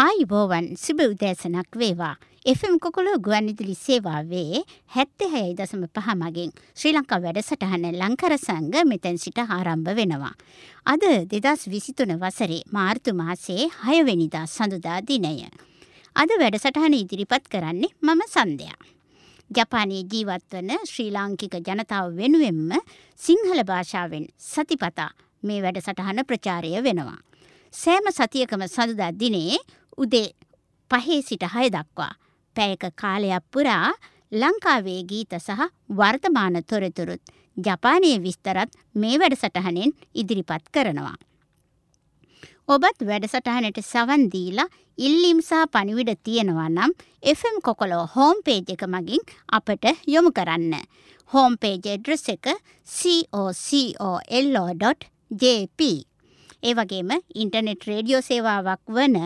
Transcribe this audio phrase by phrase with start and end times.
[0.00, 2.14] ආයිබෝවන් සුබ උදෑසනක් වේවා.
[2.52, 4.62] FM කොකොළො ගුවන්විදුලි සේවාවේ
[4.94, 10.32] හැත්තෙහැයි දසම පහ මගින් ශ්‍රී ලංකා වැඩසටහන ලංකර සංග මෙතැන් සිට ආරම්භ වෙනවා.
[10.86, 15.36] අද දෙදස් විසිතුන වසරේ මාර්තු මාසේ හයවෙනිදා සඳුදා දිනය.
[16.16, 18.80] අද වැඩසටහන ඉදිරිපත් කරන්නේ මම සන්ධයා.
[19.50, 22.72] ජපානයේ ජීවත්වන ශ්‍රී ලාංකික ජනතාව වෙනුවෙන්ම
[23.20, 25.10] සිංහල භාෂාවෙන් සතිපතා
[25.42, 27.20] මේ වැඩසටහන ප්‍රචාරය වෙනවා.
[27.74, 29.60] සෑම සතියකම සඳුදා දිනේ
[30.00, 30.28] උදේ
[30.90, 32.12] පහේ සිට හය දක්වා
[32.56, 33.88] පැයක කාලයක් පුරා
[34.32, 35.60] ලංකාවේ ගීත සහ
[35.96, 37.22] වර්තමාන තොරතුරුත්
[37.56, 41.16] ජපානයේ විස්තරත් මේ වැඩසටහනෙන් ඉදිරිපත් කරනවා.
[42.68, 44.68] ඔබත් වැඩසටහනට සවන් දීලා
[44.98, 46.92] ඉල්ලීම් සහ පණිවිඩ තියෙනවා නම්
[47.34, 50.74] FM කොකොලෝ හෝම් පේජ් එක මගින් අපට යොමු කරන්න.
[51.32, 52.46] හෝම් පේජ් ඇඩ්‍රස් එක
[54.30, 55.80] cocolo.jp.
[56.62, 59.16] ඒ වගේම ඉන්ටර්නෙට් රේඩියෝ සේවාවක් වන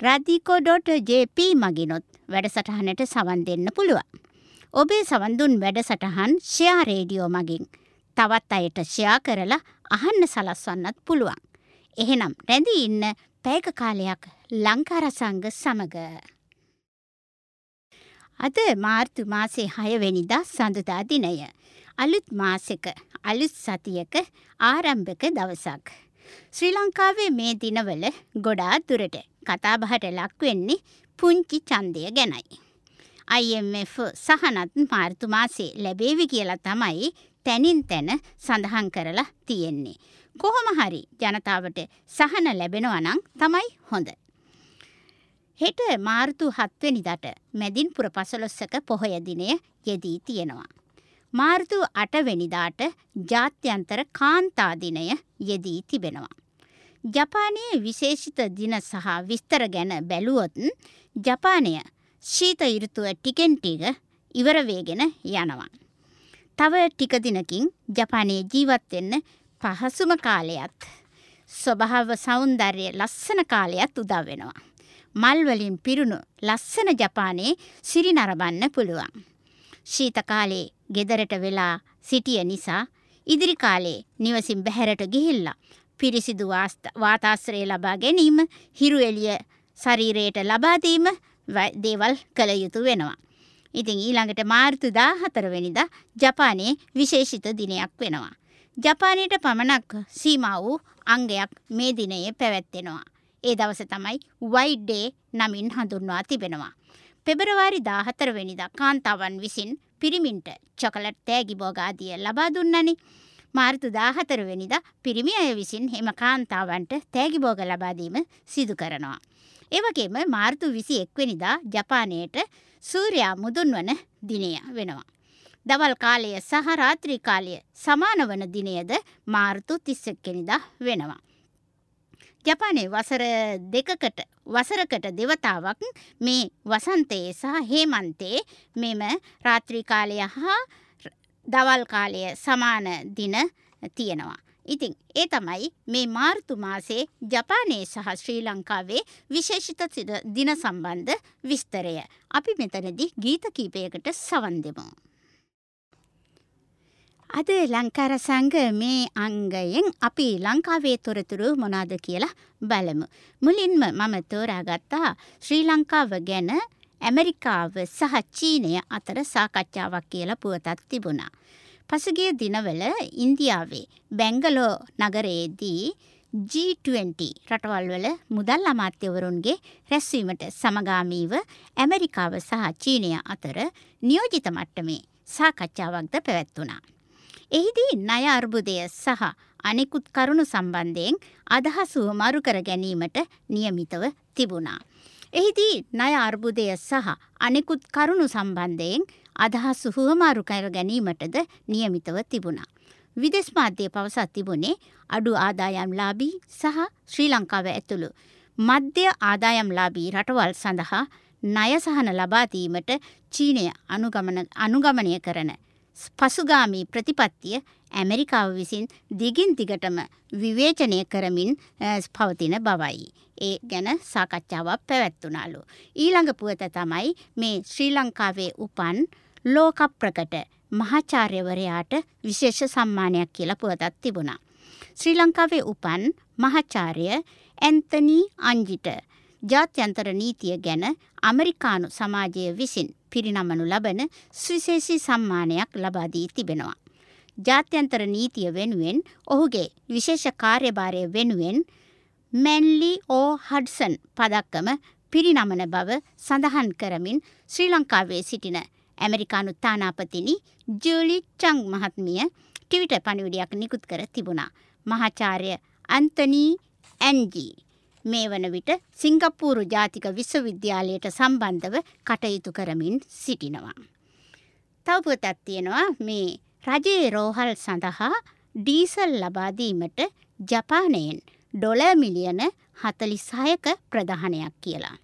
[0.00, 4.06] රදිකෝ.ජප මගිනොත් වැඩසටහනට සවන් දෙන්න පුළුවන්.
[4.74, 7.66] ඔබේ සවන්දුන් වැඩසටහන් ෂයා රේඩියෝ මගින්
[8.16, 11.40] තවත් අයට ෂයා කරලා අහන්න සලස්වන්නත් පුළුවන්.
[11.98, 13.04] එහෙනම් රැඳී ඉන්න
[13.44, 14.22] පැයක කාලයක්
[14.64, 15.96] ලංකාරසංග සමග.
[18.40, 21.44] අද මාර්තු මාසේ හයවෙනිදා සඳුදා දිනය.
[21.98, 24.14] අලුත් මාසෙක අලුත් සතියක
[24.60, 26.09] ආරම්භක දවසක්.
[26.52, 28.04] ශ්‍රී ලංකාවේ මේ දිනවල
[28.46, 30.82] ගොඩා දුරට කතාබහට ලක්වෙන්නේ
[31.18, 32.58] පුංචි චන්දය ගැනයි.
[33.38, 37.10] IMF සහනත් මාර්තු මාසේ ලැබේවි කියලා තමයි
[37.46, 40.00] තැනින් තැන සඳහන් කරලා තියෙන්නේ.
[40.36, 41.78] කොහොම හරි ජනතාවට
[42.10, 44.08] සහන ලැබෙනවා නම් තමයි හොඳ.
[45.60, 49.48] හෙට මාර්තු හත්වනිදට මැදින්පුර පසළොස්සක පොහොය දිනය
[49.86, 50.68] යෙදී තියෙනවා.
[51.32, 52.80] මාර්තු අටවෙනිදාට
[53.30, 55.02] ජාත්‍යන්තර කාන්තා දිනය
[55.40, 56.36] යෙදී තිබෙනවා.
[57.04, 60.54] ජපානයේ විශේෂිත දින සහ විස්තර ගැන බැලුවොත්
[61.16, 61.74] ජපානය
[62.24, 63.82] ශීත ඉරුතුව ටිකෙන් ටික
[64.34, 65.70] ඉවර වේගෙන යනවා.
[66.58, 69.22] තව ටික දිනකින් ජපානයේ ජීවත් වෙන්න
[69.62, 70.88] පහසුම කාලයත්
[71.50, 74.60] ස්වභාව සෞන්දර්ය ලස්සන කාලයත් උදා වෙනවා.
[75.14, 79.24] මල් වලින් පිරුණු ලස්සන ජපානයේ සිරි නරඹන්න පුළුවන්.
[79.84, 82.82] ශීත කාලේ ගෙදරට වෙලා සිටිය නිසා
[83.26, 85.58] ඉදිරි කාලේ නිවසින් බැහැරට ගිහිල්ලා
[86.00, 86.46] පිරිසිදු
[87.02, 88.38] වාතාශ්‍රය ලබා ගැනීම
[88.80, 89.36] හිරු එළිය
[89.78, 91.06] ශරීරයට ලබා දීම
[91.84, 93.16] දේවල් කළ යුතු වෙනවා.
[93.74, 98.34] ඉතින් ඊළඟට මාර්තු 14 වෙනිදා ජපානයේ විශේෂිත දිනයක් වෙනවා.
[98.76, 99.90] ජපානයට පමණක්
[100.20, 103.04] සීමා වූ අංගයක් මේ දිනයේ පැවැත්වෙනවා.
[103.44, 104.18] ඒ දවස තමයි
[104.54, 106.72] වයිඩ් ඩේ නමින් හඳුන්වා තිබෙනවා.
[107.26, 112.96] පෙබරවාරි 14 වෙනිදා කාන්තාවන් විසින් පිරිමින්ට චොකලට් තෑගි භෝග ආදිය ලබා දුන්නනේ.
[113.54, 118.16] මාර්තු 14 වෙනිදා පිරිමි අය විසින් එම කාන්තාවන්ට තෑගි භෝග ලබා දීම
[118.46, 119.18] සිදු කරනවා.
[119.72, 122.36] ඒ වගේම මාර්තු 21 වෙනිදා ජපානයේට
[122.84, 123.90] සූර්යා මුදුන්වන
[124.28, 125.08] දිනය වෙනවා.
[125.66, 128.92] දවල් කාලය සහ රාත්‍රී කාලය සමාන වන දිනයද
[129.26, 131.20] මාර්තු 31 වෙනිදා වෙනවා.
[132.46, 133.22] ජපානයේ වසර
[133.72, 135.82] දෙකකට වසරකට දෙවතාවක්
[136.20, 138.44] මේ වසන්තයේ සහ හේමන්තයේ
[138.76, 139.02] මෙම
[139.42, 140.60] රාත්‍රී කාලය හා
[141.46, 143.36] දවල් කාලය සමාන දින
[143.94, 144.38] තියෙනවා.
[144.66, 149.82] ඉතින් ඒ තමයි මේ මාර්තු මාසේ ජපානයේ සහ ශ්‍රී ලංකාවේ විශේෂිත
[150.34, 151.94] දින සම්බන්ධ විස්තරය.
[152.30, 155.09] අපි මෙතනදී ගීත කීපයකට සවන් දෙමු.
[157.30, 163.06] අද ලංකාර සංග මේ අංගයෙන් අපි ලංකාවේ තොරතුරු මොනාද කියලා බලමු.
[163.42, 165.10] මුලින්ම මම තෝරාගත්තා
[165.42, 166.50] ශ්‍රී ලංකාව ගැන
[167.00, 171.30] ඇමරිකාව සහ චීනය අතර සාකච්ඡාවක් කියලා පුවතක් තිබුණා.
[171.90, 172.82] පසුගිය දිනවල
[173.24, 175.82] ඉන්දියාවේ බැංගලෝ නගරයේදී
[176.32, 181.32] G20 රටවල් වල මුදල් අමාත්‍යවරුන්ගේ රැස්වීමට සමගාමීව
[181.76, 183.58] ඇමරිකාව සහ චීනය අතර
[184.02, 186.82] නියෝජිත මට්ටමේ සාකච්ඡාවක්ද පැවැත්වුණා.
[187.52, 189.22] එහිදී ණය අර්බුදය සහ
[189.64, 191.16] අනෙකුත් කරුණු සම්බන්ධයෙන්
[191.46, 193.16] අදහස් මරු කර ගැනීමට
[193.48, 194.02] නියමිතව
[194.36, 194.78] තිබුණා.
[195.32, 197.08] එහිදී ණය අර්බුදය සහ
[197.40, 199.02] අනෙකුත් කරුණු සම්බන්ධයෙන්
[199.36, 201.36] අදහස් හුවමාරු කර ගැනීමටද
[201.68, 202.68] නියමිතව තිබුණා.
[203.16, 204.80] විදෙස් මාධ්‍ය පවසත් තිබුණේ
[205.10, 206.78] අඩු ආදායම්ලාභී සහ
[207.12, 208.10] ශ්‍රී ලංකාව ඇතුළු
[208.58, 211.02] මධ්‍ය ආදායම්ලාභී රටවල් සඳහා
[211.42, 212.90] ණය සහන ලබා දීමට
[213.34, 213.66] චීනය
[214.64, 215.52] අනුගමනය කරන
[216.10, 217.62] පසුගාමී ප්‍රතිපත්තිය
[217.92, 219.98] ඇමරිකාව විසින් දිගින් දිගටම
[220.32, 221.56] විවේචනය කරමින්
[222.14, 223.08] පවතින බවයි.
[223.38, 225.60] ඒ ගැන සාකච්ඡාවක් පැවැත්වුණාලු.
[225.96, 228.98] ඊළඟ පුවත තමයි මේ ශ්‍රී ලංකාවේ උපන්
[229.44, 230.34] ලෝක ප්‍රකට
[230.72, 231.92] මහාචාර්යවරයාට
[232.24, 234.40] විශේෂ සම්මානයක් කියලා පුවතක් තිබුණා.
[234.94, 236.02] ශ්‍රී ලංකාවේ උපන්
[236.38, 237.06] මහාචාර්ය
[237.58, 238.88] ඇන්තනී අංජිට
[239.42, 240.84] ජාත්‍යන්තර නීතිය ගැන
[241.22, 244.00] ඇමරිකානු සමාජය විසින් පිරිනමනු ලබන
[244.34, 246.76] සුවිශේෂී සම්මානයක් ලබා දී තිබෙනවා.
[247.38, 251.58] ජාත්‍යන්තර නීතිය වෙනුවෙන් ඔහුගේ විශේෂ කාර්යභාරය වෙනුවෙන්
[252.32, 254.68] මැන්ලි ඕ හඩ්සන් පදක්කම
[255.12, 258.60] පිරිනමන බව සඳහන් කරමින් ශ්‍රී ලංකාවේ සිටින
[258.98, 260.36] ඇමරිකානු තානාපතිනි
[260.84, 262.20] ජූලි චං මහත්මිය
[262.60, 264.50] ටිවිට පණිවිඩයක් නිකුත් කර තිබුණා.
[264.86, 265.50] මහාචාර්ය
[265.88, 266.50] ඇන්තනී
[267.00, 267.52] ඇන්ජී
[268.04, 271.74] මේ වන විට සිංගප්පූරු ජාතික විශ්වවිද්‍යාලයට සම්බන්ධව
[272.06, 273.74] කටයුතු කරමින් සිටිනවා.
[274.86, 278.14] තව පුවතක් තියෙනවා මේ රජයේ රෝහල් සඳහා
[278.54, 280.00] ඩීසල් ලබා දීමට
[280.40, 281.20] ජපානයෙන්
[281.54, 282.40] ඩොලර් මිලියන
[282.82, 284.96] 46ක ප්‍රදානයක් කියලා.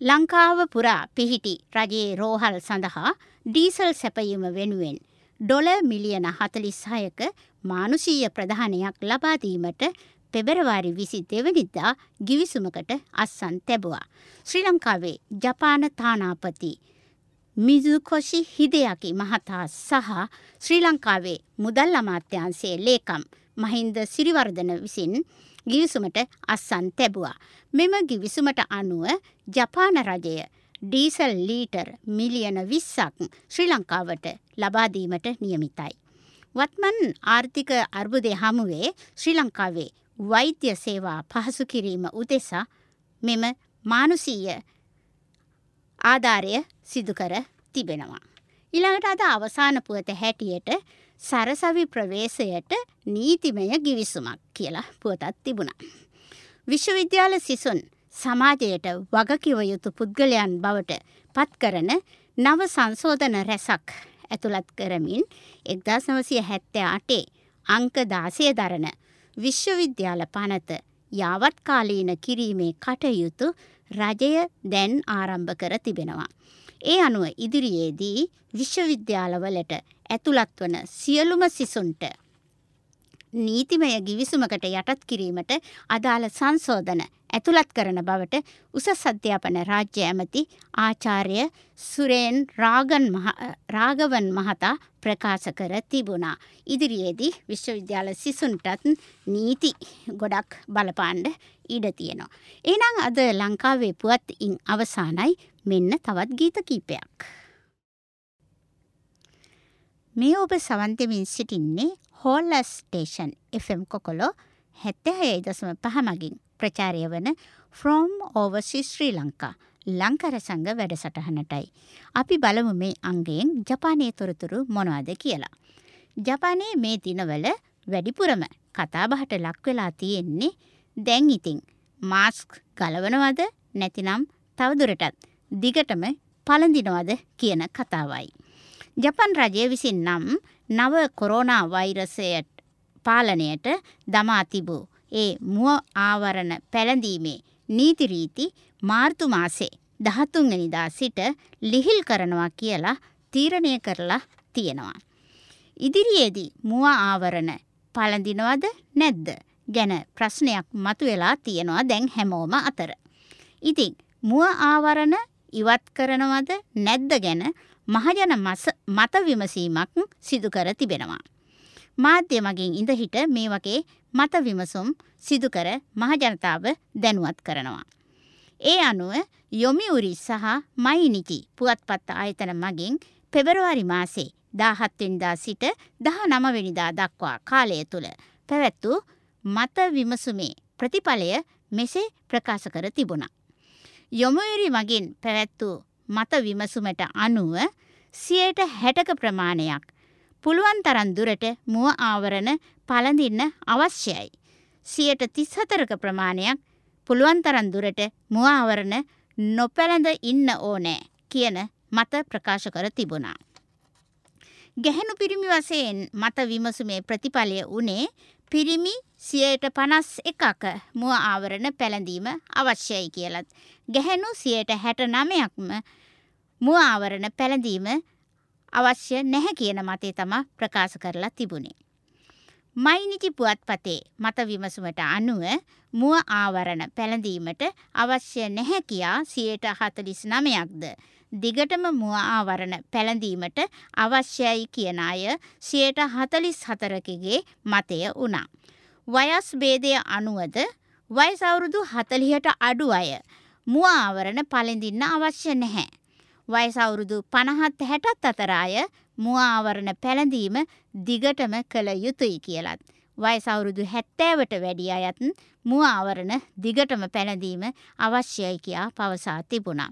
[0.00, 3.12] ලංකාව පුරා පිහිටි රජයේ රෝහල් සඳහා
[3.46, 4.98] ඩීසල් සැපයීම වෙනුවෙන්
[5.40, 7.30] ඩොලර් මිලියන 46ක
[7.64, 9.82] මානුෂීය ප්‍රදානයක් ලබා දීමට
[10.34, 11.90] පෙබරවාරි 22 වෙනිදා
[12.20, 14.04] ගිවිසුමකට අත්සන් තැබුවා.
[14.46, 16.72] ශ්‍රී ලංකාවේ ජපාන තානාපති
[17.56, 20.10] මිසුකොෂි හිදයකි මහතා සහ
[20.62, 23.22] ශ්‍රී ලංකාවේ මුදල් අමාත්‍යංශයේ ලේකම්
[23.56, 25.14] මහින්ද සිරිවර්ධන විසින්
[25.66, 27.36] ගිවිසුමට අස්සන් තැබුවා.
[27.74, 29.04] මෙම ගිවිසුමට අනුව
[29.48, 30.36] ජපාන රජය
[30.82, 33.16] ඩීසල් ලීටර් මිලියන විස්සක්
[33.50, 34.26] ශ්‍රී ලංකාවට
[34.56, 35.94] ලබාදීමට නියමිතයි.
[36.54, 42.64] වත්මන් ආර්ථික අර්බුදය හමුවේ ශ්‍රී ලංකාවේ වෛද්‍ය සේවා පහසු කිරීම උදෙසා
[43.22, 43.44] මෙම
[43.84, 44.58] මානුසීය
[46.04, 47.34] ආධාරය සිදුකර
[47.74, 48.22] තිබෙනවා.
[48.72, 50.68] ඊළඟට අද අවසාන පුවත හැටියට
[51.20, 52.72] සරසවි ප්‍රවේශයට
[53.06, 55.78] නීතිමය ගිවිසුමක් කියලා පුවතත් තිබුණා.
[56.68, 57.80] විශ්වවිද්‍යාල සිසුන්
[58.14, 61.02] සමාජයට වගකිව යුතු පුද්ගලයන් බවට
[61.34, 61.90] පත්කරන
[62.38, 63.88] නව සංශෝධන රැසක්
[64.30, 65.24] ඇතුළත් කරමින්
[65.66, 67.24] එක්දස් නවසය හැත්තෑ අටේ
[67.66, 68.86] අංක දාසය දරන
[69.38, 70.78] විශ්වවිද්‍යාල පනත
[71.12, 73.46] යාවත්කාලීන කිරීමේ කටයුතු
[73.90, 74.32] රජය
[74.72, 76.28] දැන් ආරම්භ කර තිබෙනවා.
[76.84, 78.18] ඒ අනුව ඉදිරියේදී
[78.54, 79.72] විශ්වවිද්‍යාලවලට
[80.10, 82.02] ඇතුළත් වන සියලුම සිසුන්ට
[83.32, 85.52] නීතිමය ගිවිසුමකට යටත් කිරීමට
[85.88, 88.40] අදාළ සංශෝධන ඇතුළත් කරන බවට
[88.74, 90.42] උසස් අධ්‍යාපන රාජ්‍ය ඇමති
[90.78, 91.48] ආචාර්ය
[91.78, 93.06] සුරේන් රාගන්
[93.68, 96.36] රාගවන් මහතා ප්‍රකාශ කර තිබුණා.
[96.66, 98.88] ඉදිරියේදී විශ්වවිද්‍යාල සිසුන්ටත්
[99.26, 99.72] නීති
[100.16, 101.28] ගොඩක් බලපාණ්ඩ
[101.68, 102.32] ඉඩ තියෙනවා.
[102.64, 105.36] එනම් අද ලංකාවේ පුවත් ඉන් අවසානයි
[105.66, 107.18] මෙන්න තවත් ගීත කීපයක්.
[110.16, 111.90] මේ ඔබ සවන්තමින් සිටින්නේ
[112.20, 114.30] හෝල්ල ස්ටේෂන් FM කොකොලෝ
[114.78, 117.28] හැත්තහයයි දසම පහමගින් ප්‍රචාරය වන
[117.76, 119.52] ෆ්‍රෝම් ඕවසි ශ්‍රී ලංකා
[119.86, 121.66] ලංකර සංග වැඩසටහනටයි.
[122.14, 125.54] අපි බලමු මේ අංගයෙන් ජපානය තොරතුරු මොනවාද කියලා.
[126.16, 127.46] ජපානයේ මේ දිනවල
[127.86, 128.42] වැඩිපුරම
[128.74, 130.52] කතාබහට ලක්වෙලා තියෙන්නේ
[130.96, 131.62] දැන් ඉතිං
[132.02, 133.40] මාස්ක් ගලවනවද
[133.74, 134.26] නැතිනම්
[134.58, 135.16] තවදුරටත්
[135.62, 136.04] දිගටම
[136.46, 138.28] පලඳිනවද කියන කතාවයි.
[138.96, 140.24] ජපන් රජය විසින් නම්
[140.68, 142.48] නව කොරෝනා වෛරසයට
[143.06, 143.66] පාලනයට
[144.08, 144.82] දමා තිබූ
[145.12, 147.38] ඒ මුව ආවරණ පැළඳීමේ
[147.68, 151.18] නීතිරීති මාර්තු මාසේ දහතුන්වනිදා සිට
[151.62, 152.96] ලිහිල් කරනවා කියලා
[153.32, 154.20] තීරණය කරලා
[154.52, 154.98] තියෙනවා.
[155.80, 157.50] ඉදිරියේදී මුව ආවරණ
[157.94, 158.64] පළඳිනවද
[158.94, 159.28] නැද්ද
[159.68, 162.90] ගැන ප්‍රශ්නයක් මතුවෙලා තියෙනවා දැන් හැමෝම අතර.
[163.62, 165.16] ඉතින් මුව ආවරණ
[165.52, 167.42] ඉවත් කරනවද නැද්ද ගැන
[167.88, 168.32] මහජන
[168.88, 171.22] මත විමසීමක් සිදු කර තිබෙනවා.
[171.98, 173.78] මාධ්‍ය මගින් ඉඳහිට මේ වගේ
[174.14, 176.64] මත විමසුම් සිදුකර මහජනතාව
[176.94, 177.84] දැනුවත් කරනවා.
[178.60, 179.14] ඒ අනුව
[179.52, 180.44] යොමිඋරි සහ
[180.76, 182.98] මයිනිචි පුවත්පත් ආයතන මගින්
[183.32, 185.64] පෙබරවාරි මාසේ දාහත්වෙනිදා සිට
[186.00, 188.08] දහ නමවෙනිදා දක්වා කාලය තුළ
[188.48, 188.98] පැවැත්වූ
[189.44, 191.28] මත විමසුමේ ප්‍රතිඵලය
[191.72, 193.34] මෙසේ ප්‍රකාශ කර තිබුණා.
[194.12, 195.76] යොමුයුරි මගින් පැවැත්වූ
[196.08, 197.54] මත විමසුමට අනුව
[198.14, 199.84] සියයට හැටක ප්‍රමාණයක්
[200.44, 204.28] පුළුවන් තරන් දුරට මුව ආවරණ පළඳින්න අවශ්‍යයි.
[204.86, 206.60] සියයට තිස්හතරක ප්‍රමාණයක්
[207.08, 208.94] පුළුවන් තරන් දුරට මුව ආවරණ
[209.38, 211.00] නොපැළඳ ඉන්න ඕනෑ
[211.30, 211.58] කියන
[211.90, 213.36] මත ප්‍රකාශ කර තිබුණා.
[214.76, 218.04] ගැහැණු පිරිමි වසයෙන් මත විමසුමේ ප්‍රතිඵලය වනේ
[218.50, 220.62] පිරිමි සියයට පනස් එකක
[220.94, 222.28] මුව ආවරණ පැළඳීම
[222.60, 223.48] අවශ්‍යයි කියලත්.
[223.88, 225.68] ගැහැණු සියයට හැට නමයක්ම
[226.60, 227.88] මුව ආවරණ පැළඳීම
[228.72, 231.76] අවශ්‍ය නැහැ කියන මතේ තමා ප්‍රකාශ කරලා තිබුණේ.
[232.76, 235.44] මයිනිචි පුවත්පතේ මත විමසුමට අනුව
[235.94, 237.62] මුව ආවරණ පැළඳීමට
[237.94, 240.82] අවශ්‍ය නැහැ කියා සියයට හතලිස් නමයක්ද.
[241.32, 243.58] දිගටම මුව ආවරණ පැළඳීමට
[243.94, 248.46] අවශ්‍යයි කියන අය සියයට හතලිස් හතරකගේ මතය වුණා.
[249.08, 250.56] වයස් බේදය අනුවද
[251.10, 253.20] වයස අවුරුදු 40ට අඩු අය
[253.66, 255.86] මුව ආවරණ පළඳින්න අවශ්‍ය නැහැ.
[256.48, 260.56] වයස අවුරුදු 50ත් 60ත් අතර අය මුව ආවරණ පැළඳීම
[260.94, 262.80] දිගටම කළ යුතුයි කියලත්.
[263.18, 265.20] වයස අවුරුදු 70ට වැඩි අයත්
[265.64, 267.64] මුව ආවරණ දිගටම පැළඳීම
[267.98, 269.90] අවශ්‍යයි කියා පවසා තිබුණා.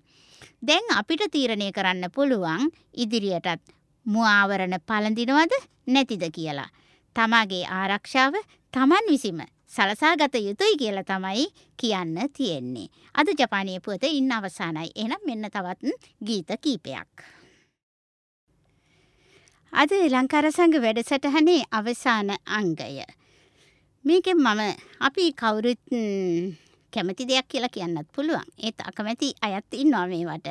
[0.63, 3.63] දැන් අපිට තීරණය කරන්න පුළුවන් ඉදිරියටත්
[4.07, 5.53] මුව ආවරණ පළඳිනවද
[5.87, 6.71] නැතිද කියලා.
[7.17, 8.35] තමාගේ ආරක්ෂාව
[8.75, 11.47] තමන් විසිම සලසාගත යුතුයි කියලා තමයි
[11.79, 12.89] කියන්න තියෙන්නේ.
[13.15, 14.93] අද ජපානයේ පුවත ඉන්න අවසానයි.
[14.95, 17.36] එහෙනම් මෙන්න තවත් ගීත කීපයක්.
[19.73, 23.05] අද ලංකාර සංඝ වැඩසටහනේ අවසාන අංගය.
[24.05, 24.61] මේකෙන් මම
[25.01, 25.81] අපි කවුරුත්
[26.93, 28.49] කැමති දෙයක් කියලා කියන්නත් පුළුවන්.
[28.59, 30.49] ඒත් අකමැති අයත් ඉන්නවා මේවට.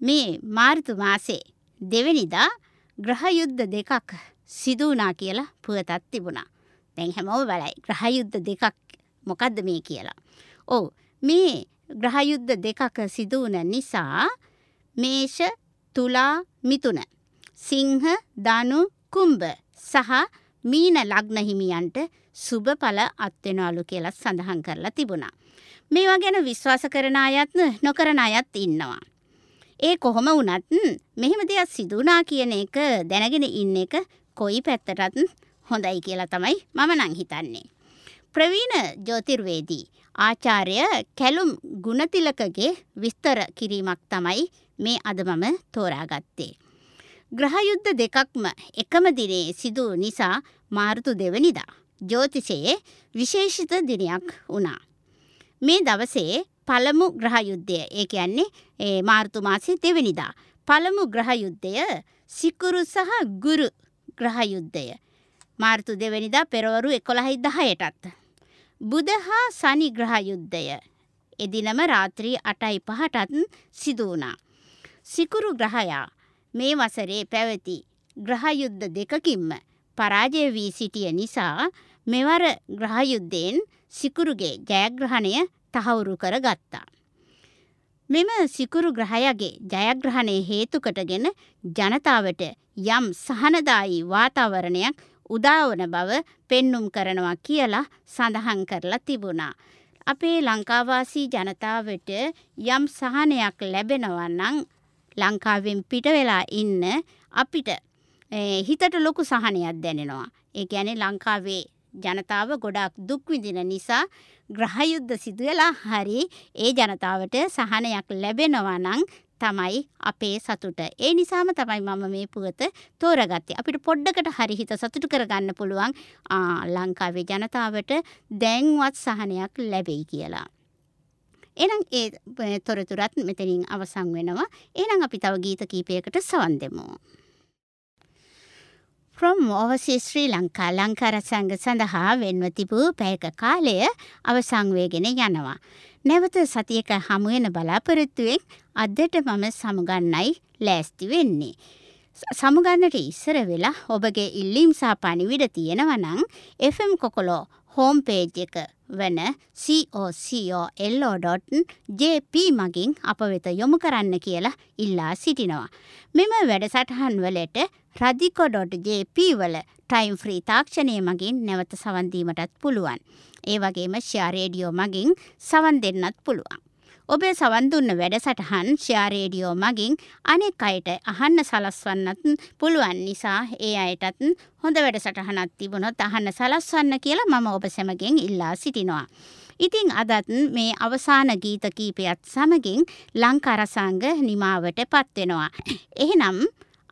[0.00, 1.42] මේ මාර්තු මාසේ
[1.80, 2.48] දෙවෙනිදා
[2.98, 4.10] ග්‍රහ යුද්ධ දෙකක්
[4.44, 6.48] සිදු වුණා කියලා පුවතක් තිබුණා.
[6.96, 8.74] දැන් හැමෝම බලයි ග්‍රහ යුද්ධ දෙකක්
[9.26, 10.18] මොකද්ද මේ කියලා.
[10.68, 10.84] ඔව්
[11.22, 14.26] මේ ග්‍රහ යුද්ධ දෙකක් සිදු වුණ නිසා
[14.96, 15.38] මේෂ
[15.96, 16.98] තුලා මිතුන
[17.58, 18.04] සිංහ
[18.36, 18.78] ධනු
[19.10, 19.44] කුම්භ
[19.82, 20.10] සහ
[20.64, 21.98] මීන ලග්න හිමියන්ට
[22.36, 25.32] සුබ ඵල අත්වෙනවලු කියලා සඳහන් කරලා තිබුණා.
[25.90, 29.00] මේවා ගැන විශ්වාස කරන අයත් නොකරන අයත් ඉන්නවා.
[29.80, 30.66] ඒ කොහොම වුණත්
[31.16, 32.76] මෙහෙම දෙයක් සිදුනා කියන එක
[33.10, 33.94] දැනගෙන ඉන්න එක
[34.36, 35.16] කොයි පැත්තටත්
[35.68, 37.66] හොඳයි කියලා තමයි මම නම් හිතන්නේ.
[38.34, 38.74] ප්‍රවීණ
[39.06, 39.84] ජ්‍යොතිර්වේදී
[40.18, 40.76] ආචාර්ය
[41.18, 41.50] කැලුම්
[41.84, 44.46] ගුණතිලකගේ විස්තර කිරීමක් තමයි
[44.78, 46.52] මේ අද මම තෝරාගත්තේ.
[47.38, 48.44] ග්‍රහයුද්ධ දෙකක්ම
[48.82, 50.36] එකම දිනේ සිදු නිසා
[50.70, 52.76] මාර්තු දෙවනිදා ජ්‍යෝතිෂයේ
[53.14, 54.80] විශේෂිත දිනයක් වුණා.
[55.62, 60.32] මේ දවසේ පළමු ග්‍රහයුද්ධය ඒ කියන්නේ ඒ මාර්තු මාසේ දෙවනිදා
[60.68, 61.84] පළමු ග්‍රහයුද්ධය
[62.30, 63.12] සිකුරු සහ
[63.44, 63.68] ගුරු
[64.18, 64.96] ග්‍රහයුද්ධය
[65.58, 68.02] මාර්තු දෙවැනිදා පෙරවරු එකොළහයි දහයටත්.
[68.80, 70.80] බුද හා සනි ග්‍රහයුද්ධය
[71.38, 74.36] එදිනම රාත්‍රී අටයි පහටත් සිදුවනා.
[75.04, 76.06] සිකුරු ග්‍රහයා
[76.56, 77.76] මේ වසරේ පැවති
[78.16, 79.50] ග්‍රහයුද්ධ දෙකකින්ම
[79.98, 81.70] පරාජය වී සිටිය නිසා
[82.06, 83.56] මෙවර ග්‍රහයුද්ධයෙන්
[83.90, 85.32] සිකුරුගේ ජයග්‍රහණය
[85.74, 86.86] තහවුරු කර ගත්තා.
[88.10, 91.26] මෙම සිකුරු ග්‍රහයගේ ජයග්‍රහණය හේතුකටගෙන
[91.64, 92.42] ජනතාවට
[92.88, 94.96] යම් සහනදායි වාතාවරණයක්
[95.30, 96.20] උදාවන බව
[96.50, 99.52] පෙන්눔 කරනවා කියලා සඳහන් කරලා තිබුණා.
[100.06, 102.10] අපේ ලංකාවාසී ජනතාවට
[102.68, 104.56] යම් සහනයක් ලැබෙනවා නම්
[105.16, 106.82] ලංකාවෙන් පිට වෙලා ඉන්න
[107.34, 107.70] අපිට
[108.68, 110.26] හිතට ලොකු සහනයක් දැනෙනවා.
[110.54, 111.62] ඒ කියන්නේ ලංකාවේ
[112.04, 114.02] ජනතාව ගොඩාක් දුක් විඳින නිසා
[114.50, 116.20] ග්‍රහයුද්ධ සිදුවලා හරි
[116.56, 119.02] ඒ ජනතාවට සහනයක් ලැබෙනවා නම්
[119.40, 120.80] තමයි අපේ සතුට.
[120.98, 122.62] ඒ නිසාම තමයි මම මේ පුවත
[123.00, 123.58] තෝරගත්තේ.
[123.60, 125.96] අපිට පොඩ්ඩකට හරි හිත සතුටු කරගන්න පුළුවන්
[126.74, 127.92] ලංකාවේ ජනතාවට
[128.42, 130.46] දැන්වත් සහනයක් ලැබෙයි කියලා.
[131.56, 134.48] එහෙනම් ඒ තොරතුරත් මෙතනින් අවසන් වෙනවා.
[134.74, 136.86] එහෙනම් අපි තව ගීත කීපයකට සවන් දෙමු.
[139.18, 143.76] From Overseas Sri Lanka Lanka Rasanga සඳහා වෙන්ව තිබූ පැයක කාලය
[144.24, 145.56] අවසන් වේගෙන යනවා.
[146.04, 148.42] නැවත සතියක හමුවෙන බලාපොරොත්තුවෙන්
[148.76, 150.28] අදට මම සමුගන්නයි
[150.60, 151.56] ලෑස්ති වෙන්නේ.
[152.16, 156.20] සමුගන්නට ඉස්සර වෙලා ඔබගේ ඉල්ලීම් සහ පණිවිඩ තියෙනවා නම්
[156.70, 157.42] FM කොකොලෝ
[157.76, 158.54] හෝම් පේජ් එක
[158.90, 159.18] වන
[159.62, 160.74] coco.lo.jp
[162.58, 165.68] මගින් අප වෙත යොමු කරන්න කියලා ඉල්ලා සිටිනවා.
[166.14, 167.58] මෙම වැඩසටහන් වලට
[167.96, 173.00] රදිකො.jp වල ටයිම් ෆ්‍රී තාක්ෂණය මගින් නැවත සවන් දීමටත් පුළුවන්.
[173.46, 176.65] ඒ වගේම ෂෙයා රේඩියෝ මගින් සවන් දෙන්නත් පුළුවන්.
[177.08, 179.92] ඔබේ සවන් දුන්න වැඩසටහන් ෂෙයා රේඩියෝ මගින්
[180.24, 182.24] අනෙක් අයට අහන්න සලස්වන්නත්
[182.58, 184.24] පුළුවන් නිසා ඒ අයටත්
[184.62, 189.04] හොඳ වැඩසටහනක් තිබුණොත් අහන්න සලස්වන්න කියලා මම ඔබ සැමගෙන් ඉල්ලා සිටිනවා.
[189.60, 192.82] ඉතින් අදත් මේ අවසාන ගීත කීපයත් සමගින්
[193.14, 195.48] ලංකාරසංග නිමාවට පත්වෙනවා.
[195.96, 196.42] එහෙනම්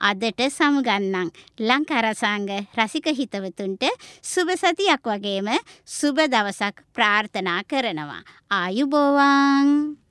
[0.00, 3.84] අදට සමුගන්නම් ලංකාරසංග රසික හිතවතුන්ට
[4.22, 5.50] සුබ සතියක් වගේම
[5.88, 8.22] සුබ දවසක් ප්‍රාර්ථනා කරනවා.
[8.52, 10.03] ආයුබෝවන්!